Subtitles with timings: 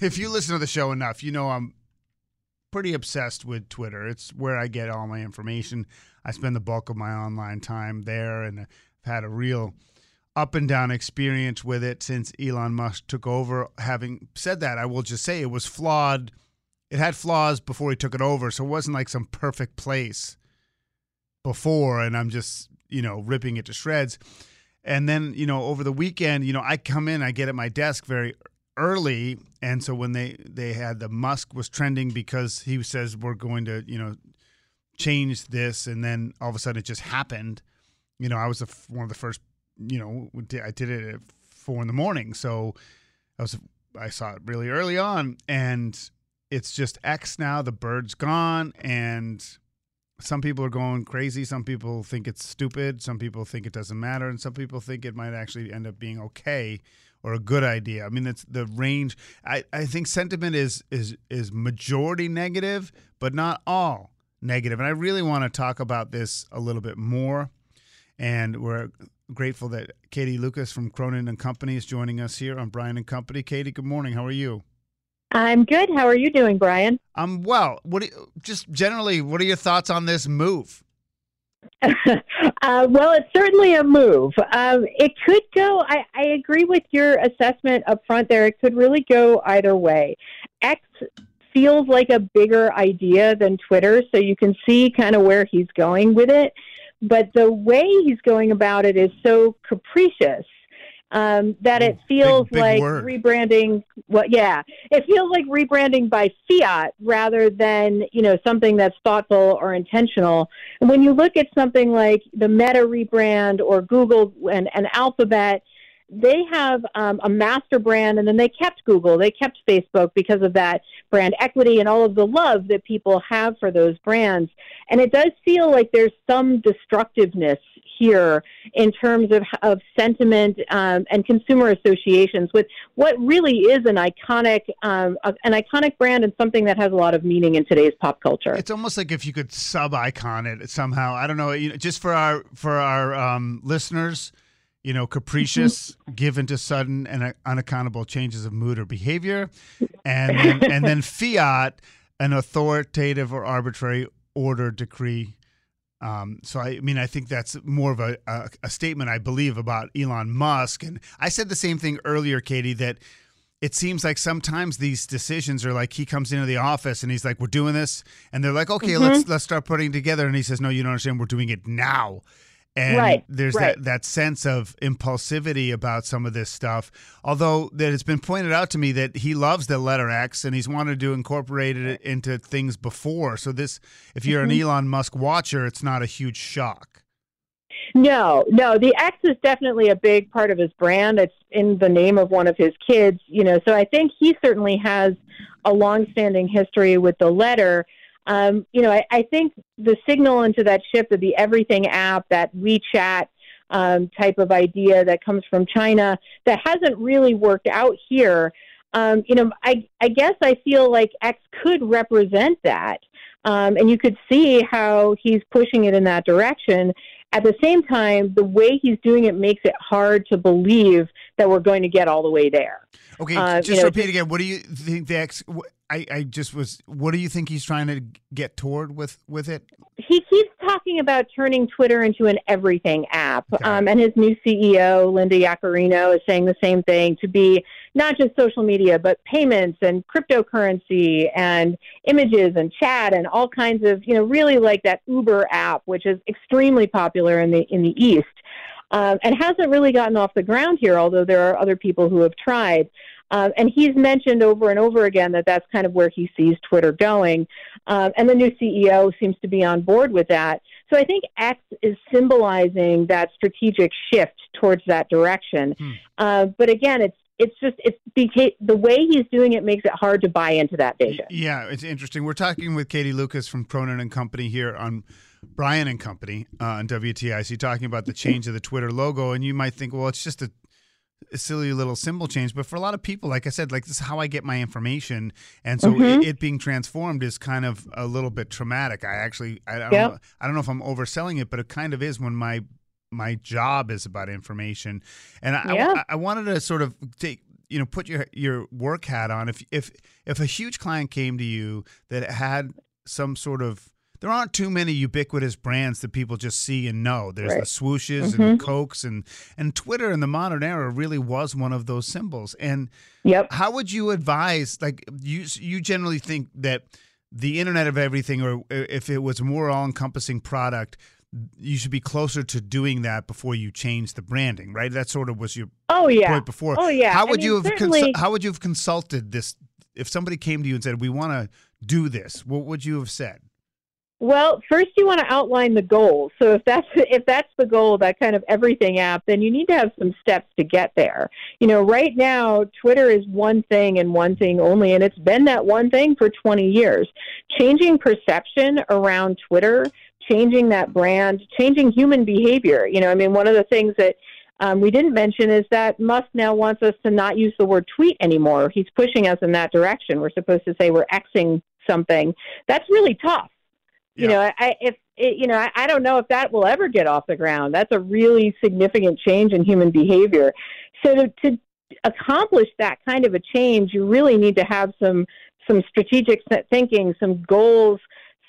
[0.00, 1.74] If you listen to the show enough, you know I'm
[2.70, 4.06] pretty obsessed with Twitter.
[4.06, 5.86] It's where I get all my information.
[6.24, 8.66] I spend the bulk of my online time there and I've
[9.04, 9.74] had a real
[10.36, 13.68] up and down experience with it since Elon Musk took over.
[13.78, 16.30] Having said that, I will just say it was flawed.
[16.90, 20.36] It had flaws before he took it over, so it wasn't like some perfect place
[21.42, 24.18] before and I'm just, you know, ripping it to shreds.
[24.82, 27.54] And then, you know, over the weekend, you know, I come in, I get at
[27.54, 28.34] my desk very
[28.76, 33.34] early, and so when they they had the Musk was trending because he says we're
[33.34, 34.16] going to, you know,
[34.96, 37.62] change this and then all of a sudden it just happened.
[38.18, 39.40] You know, I was the, one of the first,
[39.78, 40.30] you know,
[40.62, 42.34] I did it at 4 in the morning.
[42.34, 42.74] So
[43.38, 43.58] I was
[43.98, 45.98] I saw it really early on and
[46.50, 49.44] it's just X now, the bird's gone and
[50.20, 51.44] some people are going crazy.
[51.44, 53.02] Some people think it's stupid.
[53.02, 55.98] Some people think it doesn't matter, and some people think it might actually end up
[55.98, 56.80] being okay
[57.22, 58.04] or a good idea.
[58.04, 59.16] I mean, it's the range.
[59.44, 64.12] I, I think sentiment is is is majority negative, but not all
[64.42, 64.80] negative.
[64.80, 67.50] And I really want to talk about this a little bit more.
[68.18, 68.90] And we're
[69.32, 73.06] grateful that Katie Lukas from Cronin and Company is joining us here on Brian and
[73.06, 73.42] Company.
[73.42, 74.12] Katie, good morning.
[74.12, 74.62] How are you?
[75.32, 75.88] I'm good.
[75.94, 76.98] How are you doing, Brian?
[77.14, 80.82] Um, well, what do you, just generally, what are your thoughts on this move?
[81.82, 84.32] uh, well, it's certainly a move.
[84.52, 85.82] Um, it could go.
[85.88, 88.28] I, I agree with your assessment up front.
[88.28, 90.16] There, it could really go either way.
[90.62, 90.80] X
[91.52, 95.66] feels like a bigger idea than Twitter, so you can see kind of where he's
[95.76, 96.52] going with it.
[97.02, 100.44] But the way he's going about it is so capricious
[101.12, 103.04] um, that it feels big, big like word.
[103.04, 103.82] rebranding.
[104.08, 109.58] Well, yeah, it feels like rebranding by fiat rather than you know something that's thoughtful
[109.60, 110.48] or intentional.
[110.80, 115.62] And when you look at something like the Meta rebrand or Google and, and Alphabet,
[116.10, 120.42] they have um, a master brand, and then they kept Google, they kept Facebook because
[120.42, 124.50] of that brand equity and all of the love that people have for those brands.
[124.90, 127.58] And it does feel like there's some destructiveness
[128.00, 128.42] here
[128.74, 134.62] in terms of, of sentiment um, and consumer associations with what really is an iconic
[134.82, 138.20] um, an iconic brand and something that has a lot of meaning in today's pop
[138.20, 138.54] culture.
[138.54, 141.14] It's almost like if you could sub icon it somehow.
[141.14, 141.52] I don't know.
[141.52, 144.32] You know, just for our for our um, listeners,
[144.82, 149.50] you know, capricious, given to sudden and unaccountable changes of mood or behavior,
[150.04, 151.80] and then, and then fiat,
[152.18, 155.36] an authoritative or arbitrary order, decree.
[156.00, 159.58] Um, so I mean, I think that's more of a, a a statement I believe
[159.58, 162.98] about Elon Musk, and I said the same thing earlier, Katie, that
[163.60, 167.24] it seems like sometimes these decisions are like he comes into the office and he's
[167.24, 168.02] like, "We're doing this,"
[168.32, 170.82] and they're like, "Okay, let's let's start putting it together," and he says, "No, you
[170.82, 171.20] don't understand.
[171.20, 172.22] We're doing it now."
[172.76, 173.74] And Right, there's right.
[173.76, 176.92] that that sense of impulsivity about some of this stuff.
[177.24, 180.54] Although that it's been pointed out to me that he loves the letter X and
[180.54, 183.36] he's wanted to incorporate it into things before.
[183.36, 183.80] So this,
[184.14, 184.50] if you're Mm-hmm.
[184.52, 187.02] an Elon Musk watcher, it's not a huge shock.
[187.94, 191.18] No, no, the X is definitely a big part of his brand.
[191.18, 193.58] It's in the name of one of his kids, you know.
[193.66, 195.14] So I think he certainly has
[195.64, 197.84] a long-standing history with the letter.
[198.26, 202.26] Um, you know, I, I think the signal into that shift of the Everything app,
[202.28, 203.26] that WeChat
[203.70, 208.52] um, type of idea that comes from China, that hasn't really worked out here.
[208.92, 213.00] Um, you know, I, I guess I feel like X could represent that.
[213.44, 216.92] Um, and you could see how he's pushing it in that direction.
[217.32, 221.08] At the same time, the way he's doing it makes it hard to believe
[221.38, 222.86] that we're going to get all the way there.
[223.20, 224.28] Okay, Uh, you just know, repeat again.
[224.28, 225.42] What do you think the X?
[225.48, 225.60] wh-
[225.92, 226.80] I, I just was.
[226.86, 228.00] What do you think he's trying to
[228.32, 229.64] get toward with with it?
[229.96, 233.19] he keeps talking about turning Twitter into an everything app.
[233.52, 233.64] Okay.
[233.64, 238.16] Um, and his new CEO, Linda Yaccarino, is saying the same thing to be not
[238.16, 244.02] just social media, but payments and cryptocurrency and images and chat and all kinds of,
[244.06, 247.94] you know, really like that Uber app, which is extremely popular in the in the
[248.02, 248.26] East.
[248.92, 252.20] Um, and hasn't really gotten off the ground here, although there are other people who
[252.20, 252.90] have tried.
[253.30, 256.56] Um, and he's mentioned over and over again that that's kind of where he sees
[256.68, 257.46] Twitter going.
[257.86, 260.62] Um, and the new CEO seems to be on board with that.
[260.92, 265.74] So I think X is symbolizing that strategic shift towards that direction.
[265.78, 265.92] Hmm.
[266.18, 269.92] Uh, but again, it's it's just it's beca- the way he's doing it makes it
[269.94, 271.24] hard to buy into that vision.
[271.30, 272.24] Yeah, it's interesting.
[272.24, 275.04] We're talking with Katie Lukas from Cronin and Company here on
[275.42, 279.42] Brian and Company uh, on WTIC, talking about the change of the Twitter logo, and
[279.42, 280.50] you might think, well, it's just a, a
[281.34, 284.00] silly little symbol change, but for a lot of people, like I said, like this
[284.00, 285.32] is how I get my information,
[285.64, 286.22] and so Mhm.
[286.22, 289.04] it, it being transformed is kind of a little bit traumatic.
[289.04, 290.20] I actually, I, I don't, Yep.
[290.40, 292.62] I don't know if I'm overselling it, but it kind of is when my
[293.12, 295.02] my job is about information,
[295.42, 295.94] and I, Yeah.
[295.96, 299.48] I, I wanted to sort of take you know put your your work hat on.
[299.48, 299.90] If if
[300.26, 302.70] if a huge client came to you that had
[303.06, 303.88] some sort of
[304.20, 307.32] there aren't too many ubiquitous brands that people just see and know.
[307.32, 307.64] There's the Right.
[307.64, 308.50] swooshes Mhm.
[308.50, 309.24] and Cokes and
[309.56, 312.54] and Twitter in the modern era really was one of those symbols.
[312.60, 312.90] And
[313.24, 313.52] Yep.
[313.52, 316.84] how would you advise like you you generally think that
[317.32, 320.96] the internet of everything or if it was a more all-encompassing product
[321.56, 325.28] you should be closer to doing that before you change the branding right that sort
[325.30, 326.28] of was your Oh yeah.
[326.28, 327.12] point before Oh yeah.
[327.12, 329.54] how I would mean, you have certainly, consul- how would you have consulted this
[329.94, 331.48] if somebody came to you and said we want to
[331.86, 333.38] do this what would you have said
[334.22, 336.30] Well, first you want to outline the goal.
[336.40, 339.66] So if that's if that's the goal, that kind of everything app, then you need
[339.68, 341.30] to have some steps to get there.
[341.58, 345.46] You know, right now Twitter is one thing and one thing only, and it's been
[345.46, 347.08] that one thing for 20 years.
[347.58, 349.86] Changing perception around Twitter,
[350.30, 352.86] changing that brand, changing human behavior.
[352.86, 354.16] You know, I mean, one of the things that
[354.60, 357.88] um, we didn't mention is that Musk now wants us to not use the word
[357.96, 358.68] tweet anymore.
[358.68, 360.20] He's pushing us in that direction.
[360.20, 362.34] We're supposed to say we're Xing something.
[362.68, 363.48] That's really tough
[364.16, 366.66] you know I, I if it, you know I, I don't know if that will
[366.66, 367.74] ever get off the ground.
[367.74, 370.52] That's a really significant change in human behavior.
[371.04, 371.58] So to, to
[372.04, 375.26] accomplish that kind of a change you really need to have some
[375.68, 376.40] some strategic
[376.70, 378.00] thinking some goals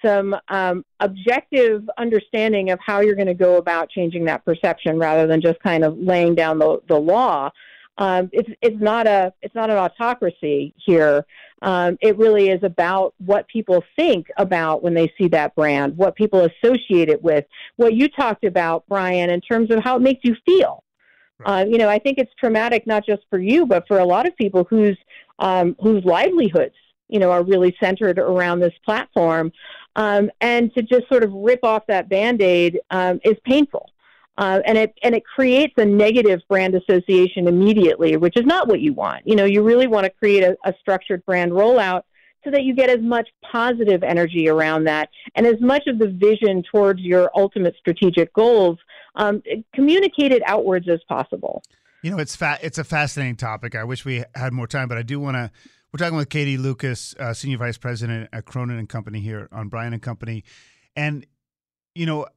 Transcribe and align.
some 0.03 0.35
um, 0.49 0.83
objective 0.99 1.87
understanding 1.97 2.71
of 2.71 2.79
how 2.85 3.01
you're 3.01 3.15
going 3.15 3.27
to 3.27 3.33
go 3.33 3.57
about 3.57 3.89
changing 3.89 4.25
that 4.25 4.43
perception 4.43 4.97
rather 4.97 5.27
than 5.27 5.41
just 5.41 5.59
kind 5.59 5.83
of 5.83 5.97
laying 5.97 6.35
down 6.35 6.57
the, 6.59 6.79
the 6.87 6.97
law 6.97 7.49
um, 7.97 8.29
it's 8.31 8.49
it's 8.61 8.79
not 8.81 9.07
a 9.07 9.33
it's 9.41 9.53
not 9.53 9.69
an 9.69 9.77
autocracy 9.77 10.73
here. 10.77 11.25
Um, 11.61 11.97
it 12.01 12.17
really 12.17 12.49
is 12.49 12.63
about 12.63 13.13
what 13.19 13.47
people 13.47 13.83
think 13.95 14.27
about 14.37 14.81
when 14.81 14.93
they 14.93 15.13
see 15.17 15.27
that 15.27 15.53
brand, 15.55 15.95
what 15.95 16.15
people 16.15 16.39
associate 16.39 17.09
it 17.09 17.21
with, 17.21 17.45
what 17.75 17.93
you 17.93 18.07
talked 18.07 18.43
about, 18.43 18.83
Brian, 18.87 19.29
in 19.29 19.41
terms 19.41 19.69
of 19.71 19.83
how 19.83 19.97
it 19.97 20.01
makes 20.01 20.21
you 20.23 20.35
feel. 20.45 20.83
Right. 21.39 21.61
Uh, 21.61 21.65
you 21.65 21.77
know, 21.77 21.89
I 21.89 21.99
think 21.99 22.17
it's 22.17 22.31
traumatic 22.39 22.87
not 22.87 23.05
just 23.05 23.23
for 23.29 23.39
you, 23.39 23.65
but 23.65 23.87
for 23.87 23.99
a 23.99 24.05
lot 24.05 24.27
of 24.27 24.35
people 24.35 24.65
whose 24.69 24.97
um, 25.39 25.75
whose 25.79 26.03
livelihoods, 26.03 26.75
you 27.09 27.19
know, 27.19 27.31
are 27.31 27.43
really 27.43 27.75
centered 27.79 28.17
around 28.17 28.59
this 28.59 28.73
platform. 28.85 29.51
Um, 29.95 30.31
and 30.39 30.73
to 30.75 30.81
just 30.81 31.07
sort 31.09 31.23
of 31.23 31.31
rip 31.33 31.63
off 31.63 31.85
that 31.87 32.07
band 32.07 32.41
aid 32.41 32.79
um, 32.91 33.19
is 33.25 33.35
painful. 33.43 33.89
Uh, 34.37 34.61
and 34.65 34.77
it 34.77 34.93
and 35.03 35.13
it 35.13 35.23
creates 35.25 35.73
a 35.77 35.85
negative 35.85 36.39
brand 36.47 36.73
association 36.73 37.47
immediately, 37.47 38.15
which 38.17 38.37
is 38.37 38.45
not 38.45 38.67
what 38.67 38.79
you 38.79 38.93
want. 38.93 39.21
You 39.27 39.35
know, 39.35 39.45
you 39.45 39.61
really 39.61 39.87
want 39.87 40.05
to 40.05 40.09
create 40.09 40.43
a, 40.43 40.55
a 40.65 40.73
structured 40.79 41.25
brand 41.25 41.51
rollout 41.51 42.03
so 42.43 42.51
that 42.51 42.63
you 42.63 42.73
get 42.73 42.89
as 42.89 43.01
much 43.01 43.29
positive 43.51 44.03
energy 44.03 44.49
around 44.49 44.85
that 44.85 45.09
and 45.35 45.45
as 45.45 45.59
much 45.61 45.83
of 45.87 45.99
the 45.99 46.07
vision 46.07 46.63
towards 46.63 47.01
your 47.01 47.29
ultimate 47.35 47.75
strategic 47.77 48.33
goals 48.33 48.77
um, 49.15 49.43
communicated 49.75 50.41
outwards 50.45 50.87
as 50.89 50.99
possible. 51.07 51.61
You 52.01 52.11
know, 52.11 52.17
it's 52.17 52.35
fa- 52.35 52.57
it's 52.63 52.77
a 52.77 52.83
fascinating 52.83 53.35
topic. 53.35 53.75
I 53.75 53.83
wish 53.83 54.05
we 54.05 54.23
had 54.33 54.53
more 54.53 54.67
time, 54.67 54.87
but 54.87 54.97
I 54.97 55.03
do 55.03 55.19
want 55.19 55.35
to. 55.35 55.51
We're 55.93 55.97
talking 55.97 56.17
with 56.17 56.29
Katie 56.29 56.57
Lukas, 56.57 57.13
uh, 57.19 57.33
senior 57.33 57.57
vice 57.57 57.77
president 57.77 58.29
at 58.31 58.45
Cronin 58.45 58.79
and 58.79 58.87
Company 58.87 59.19
here 59.19 59.49
on 59.51 59.67
Brian 59.67 59.93
and 59.93 60.01
Company, 60.01 60.43
and 60.95 61.25
you 61.93 62.05
know, 62.05 62.27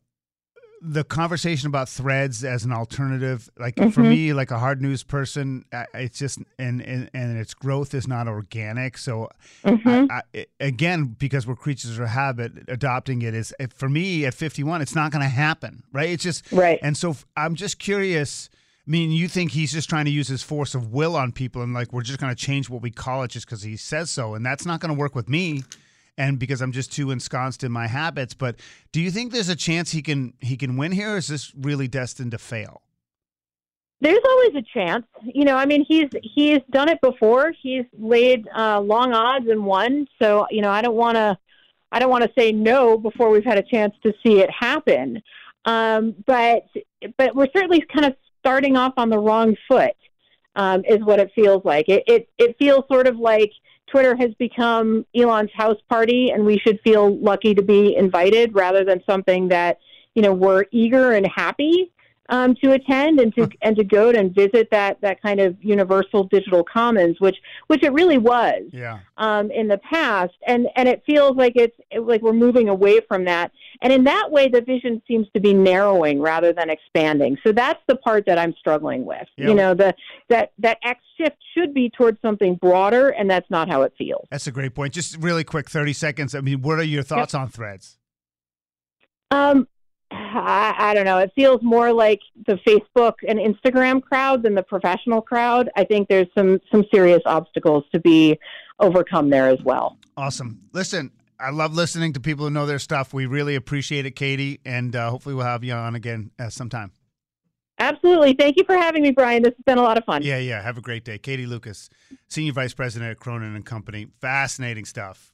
the 0.86 1.02
conversation 1.02 1.66
about 1.68 1.88
threads 1.88 2.44
as 2.44 2.64
an 2.66 2.70
alternative, 2.72 3.48
like 3.58 3.76
for 3.76 4.02
Mhm. 4.02 4.08
me, 4.08 4.32
like 4.34 4.50
a 4.50 4.58
hard 4.58 4.82
news 4.82 5.02
person, 5.02 5.64
it's 5.94 6.18
just 6.18 6.38
and, 6.58 6.82
and 6.82 7.08
and 7.14 7.38
its 7.38 7.54
growth 7.54 7.94
is 7.94 8.06
not 8.06 8.28
organic. 8.28 8.98
So 8.98 9.30
Mhm. 9.64 10.08
I, 10.10 10.20
I, 10.34 10.46
again, 10.60 11.16
because 11.18 11.46
we're 11.46 11.56
creatures 11.56 11.98
of 11.98 12.06
habit, 12.08 12.52
adopting 12.68 13.22
it 13.22 13.34
is 13.34 13.54
for 13.74 13.88
me 13.88 14.26
at 14.26 14.34
51, 14.34 14.82
it's 14.82 14.94
not 14.94 15.10
going 15.10 15.22
to 15.22 15.28
happen, 15.28 15.84
right? 15.90 16.10
It's 16.10 16.22
just 16.22 16.44
Right. 16.52 16.78
and 16.82 16.96
so 16.96 17.16
i'm 17.36 17.54
just 17.54 17.78
curious. 17.78 18.50
I 18.86 18.90
mean, 18.90 19.10
you 19.10 19.28
think 19.28 19.52
he's 19.52 19.72
just 19.72 19.88
trying 19.88 20.04
to 20.04 20.10
use 20.10 20.28
his 20.28 20.42
force 20.42 20.74
of 20.74 20.92
will 20.92 21.16
on 21.16 21.32
people 21.32 21.62
and 21.62 21.72
like 21.72 21.94
we're 21.94 22.02
just 22.02 22.18
going 22.20 22.34
to 22.34 22.38
change 22.38 22.68
what 22.68 22.82
we 22.82 22.90
call 22.90 23.22
it 23.22 23.30
just 23.30 23.46
because 23.46 23.62
he 23.62 23.78
says 23.78 24.10
so. 24.10 24.34
And 24.34 24.44
that's 24.44 24.66
not 24.66 24.80
going 24.80 24.92
to 24.94 24.98
work 24.98 25.14
with 25.14 25.26
me. 25.26 25.62
And 26.16 26.38
because 26.38 26.60
I'm 26.60 26.72
just 26.72 26.92
too 26.92 27.10
ensconced 27.10 27.64
in 27.64 27.72
my 27.72 27.88
habits. 27.88 28.34
But 28.34 28.60
do 28.92 29.00
you 29.00 29.10
think 29.10 29.32
there's 29.32 29.48
a 29.48 29.56
chance 29.56 29.90
he 29.90 30.00
can 30.00 30.34
he 30.40 30.56
can 30.56 30.76
win 30.76 30.92
here 30.92 31.16
is 31.16 31.26
this 31.26 31.52
really 31.56 31.88
destined 31.88 32.30
to 32.30 32.38
fail? 32.38 32.82
There's 34.00 34.22
always 34.28 34.54
a 34.54 34.62
chance. 34.62 35.06
You 35.22 35.44
know, 35.44 35.56
I 35.56 35.66
mean, 35.66 35.84
he's 35.88 36.08
he's 36.22 36.60
done 36.70 36.88
it 36.88 37.00
before. 37.00 37.52
He's 37.60 37.84
laid 37.98 38.46
uh, 38.54 38.80
long 38.80 39.12
odds 39.12 39.48
and 39.48 39.64
won. 39.64 40.06
So, 40.20 40.46
you 40.50 40.60
know, 40.62 40.70
I 40.70 40.82
don't 40.82 40.96
want 40.96 41.16
to 41.16 41.38
I 41.90 42.00
don't 42.00 42.10
want 42.10 42.24
to 42.24 42.30
say 42.36 42.52
no 42.52 42.98
before 42.98 43.30
we've 43.30 43.44
had 43.44 43.56
a 43.56 43.62
chance 43.62 43.94
to 44.02 44.12
see 44.24 44.40
it 44.40 44.50
happen. 44.50 45.22
Um, 45.64 46.14
but 46.26 46.66
but 47.16 47.34
we're 47.34 47.48
certainly 47.54 47.80
kind 47.92 48.04
of 48.04 48.14
starting 48.40 48.76
off 48.76 48.94
on 48.96 49.10
the 49.10 49.18
wrong 49.18 49.56
foot. 49.68 49.96
Um, 50.56 50.84
is 50.84 51.00
what 51.00 51.18
it 51.18 51.32
feels 51.34 51.64
like. 51.64 51.88
It, 51.88 52.04
it 52.06 52.28
it 52.38 52.56
feels 52.60 52.84
sort 52.86 53.08
of 53.08 53.16
like 53.16 53.50
Twitter 53.94 54.16
has 54.16 54.34
become 54.40 55.06
Elon's 55.14 55.52
house 55.54 55.78
party, 55.88 56.30
and 56.30 56.44
we 56.44 56.58
should 56.58 56.80
feel 56.80 57.16
lucky 57.18 57.54
to 57.54 57.62
be 57.62 57.94
invited 57.94 58.52
rather 58.52 58.84
than 58.84 59.00
something 59.06 59.46
that 59.50 59.78
you 60.16 60.22
know 60.22 60.32
we're 60.32 60.64
eager 60.72 61.12
and 61.12 61.24
happy 61.24 61.92
um, 62.30 62.54
to 62.62 62.72
attend 62.72 63.20
and 63.20 63.34
to 63.34 63.48
and 63.62 63.76
to 63.76 63.84
go 63.84 64.08
and 64.10 64.34
visit 64.34 64.68
that 64.70 64.98
that 65.02 65.20
kind 65.20 65.40
of 65.40 65.56
universal 65.62 66.24
digital 66.24 66.64
commons, 66.64 67.20
which 67.20 67.36
which 67.66 67.82
it 67.82 67.92
really 67.92 68.18
was 68.18 68.62
Yeah. 68.72 69.00
um, 69.18 69.50
in 69.50 69.68
the 69.68 69.78
past, 69.78 70.32
and 70.46 70.66
and 70.76 70.88
it 70.88 71.02
feels 71.04 71.36
like 71.36 71.52
it's 71.56 71.76
it, 71.90 72.00
like 72.00 72.22
we're 72.22 72.32
moving 72.32 72.68
away 72.68 73.00
from 73.06 73.24
that. 73.26 73.52
And 73.82 73.92
in 73.92 74.04
that 74.04 74.30
way, 74.30 74.48
the 74.48 74.62
vision 74.62 75.02
seems 75.06 75.26
to 75.34 75.40
be 75.40 75.52
narrowing 75.52 76.20
rather 76.20 76.52
than 76.52 76.70
expanding. 76.70 77.36
So 77.44 77.52
that's 77.52 77.80
the 77.88 77.96
part 77.96 78.24
that 78.26 78.38
I'm 78.38 78.54
struggling 78.58 79.04
with. 79.04 79.26
Yeah. 79.36 79.48
You 79.48 79.54
know, 79.54 79.74
the 79.74 79.94
that 80.30 80.52
that 80.60 80.78
X 80.82 81.00
shift 81.18 81.36
should 81.56 81.74
be 81.74 81.90
towards 81.90 82.20
something 82.22 82.54
broader, 82.54 83.10
and 83.10 83.30
that's 83.30 83.50
not 83.50 83.68
how 83.68 83.82
it 83.82 83.92
feels. 83.98 84.26
That's 84.30 84.46
a 84.46 84.52
great 84.52 84.74
point. 84.74 84.94
Just 84.94 85.18
really 85.18 85.44
quick, 85.44 85.68
30 85.68 85.92
seconds. 85.92 86.34
I 86.34 86.40
mean, 86.40 86.62
what 86.62 86.78
are 86.78 86.84
your 86.84 87.02
thoughts 87.02 87.34
on 87.34 87.48
threads? 87.48 87.98
Um, 89.30 89.66
I, 90.34 90.74
I 90.76 90.94
don't 90.94 91.04
know. 91.04 91.18
It 91.18 91.32
feels 91.34 91.62
more 91.62 91.92
like 91.92 92.20
the 92.46 92.58
Facebook 92.66 93.14
and 93.26 93.38
Instagram 93.38 94.02
crowd 94.02 94.42
than 94.42 94.54
the 94.54 94.62
professional 94.62 95.20
crowd. 95.20 95.70
I 95.76 95.84
think 95.84 96.08
there's 96.08 96.28
some 96.36 96.60
some 96.70 96.84
serious 96.92 97.22
obstacles 97.26 97.84
to 97.92 98.00
be 98.00 98.38
overcome 98.80 99.30
there 99.30 99.48
as 99.48 99.60
well. 99.62 99.98
Awesome. 100.16 100.60
Listen, 100.72 101.10
I 101.38 101.50
love 101.50 101.74
listening 101.74 102.12
to 102.14 102.20
people 102.20 102.46
who 102.46 102.50
know 102.50 102.66
their 102.66 102.78
stuff. 102.78 103.12
We 103.12 103.26
really 103.26 103.54
appreciate 103.54 104.06
it, 104.06 104.12
Katie, 104.12 104.60
and 104.64 104.94
uh, 104.94 105.10
hopefully 105.10 105.34
we'll 105.34 105.46
have 105.46 105.64
you 105.64 105.72
on 105.72 105.94
again 105.94 106.30
uh, 106.38 106.48
sometime. 106.48 106.92
Absolutely. 107.78 108.34
Thank 108.34 108.56
you 108.56 108.64
for 108.64 108.76
having 108.76 109.02
me, 109.02 109.10
Brian. 109.10 109.42
This 109.42 109.54
has 109.56 109.64
been 109.64 109.78
a 109.78 109.82
lot 109.82 109.98
of 109.98 110.04
fun. 110.04 110.22
Yeah, 110.22 110.38
yeah. 110.38 110.62
Have 110.62 110.78
a 110.78 110.80
great 110.80 111.04
day. 111.04 111.18
Katie 111.18 111.46
Lukas, 111.46 111.90
Senior 112.28 112.52
Vice 112.52 112.72
President 112.72 113.10
at 113.10 113.18
Cronin 113.18 113.56
and 113.56 113.66
Company. 113.66 114.06
Fascinating 114.20 114.84
stuff. 114.84 115.33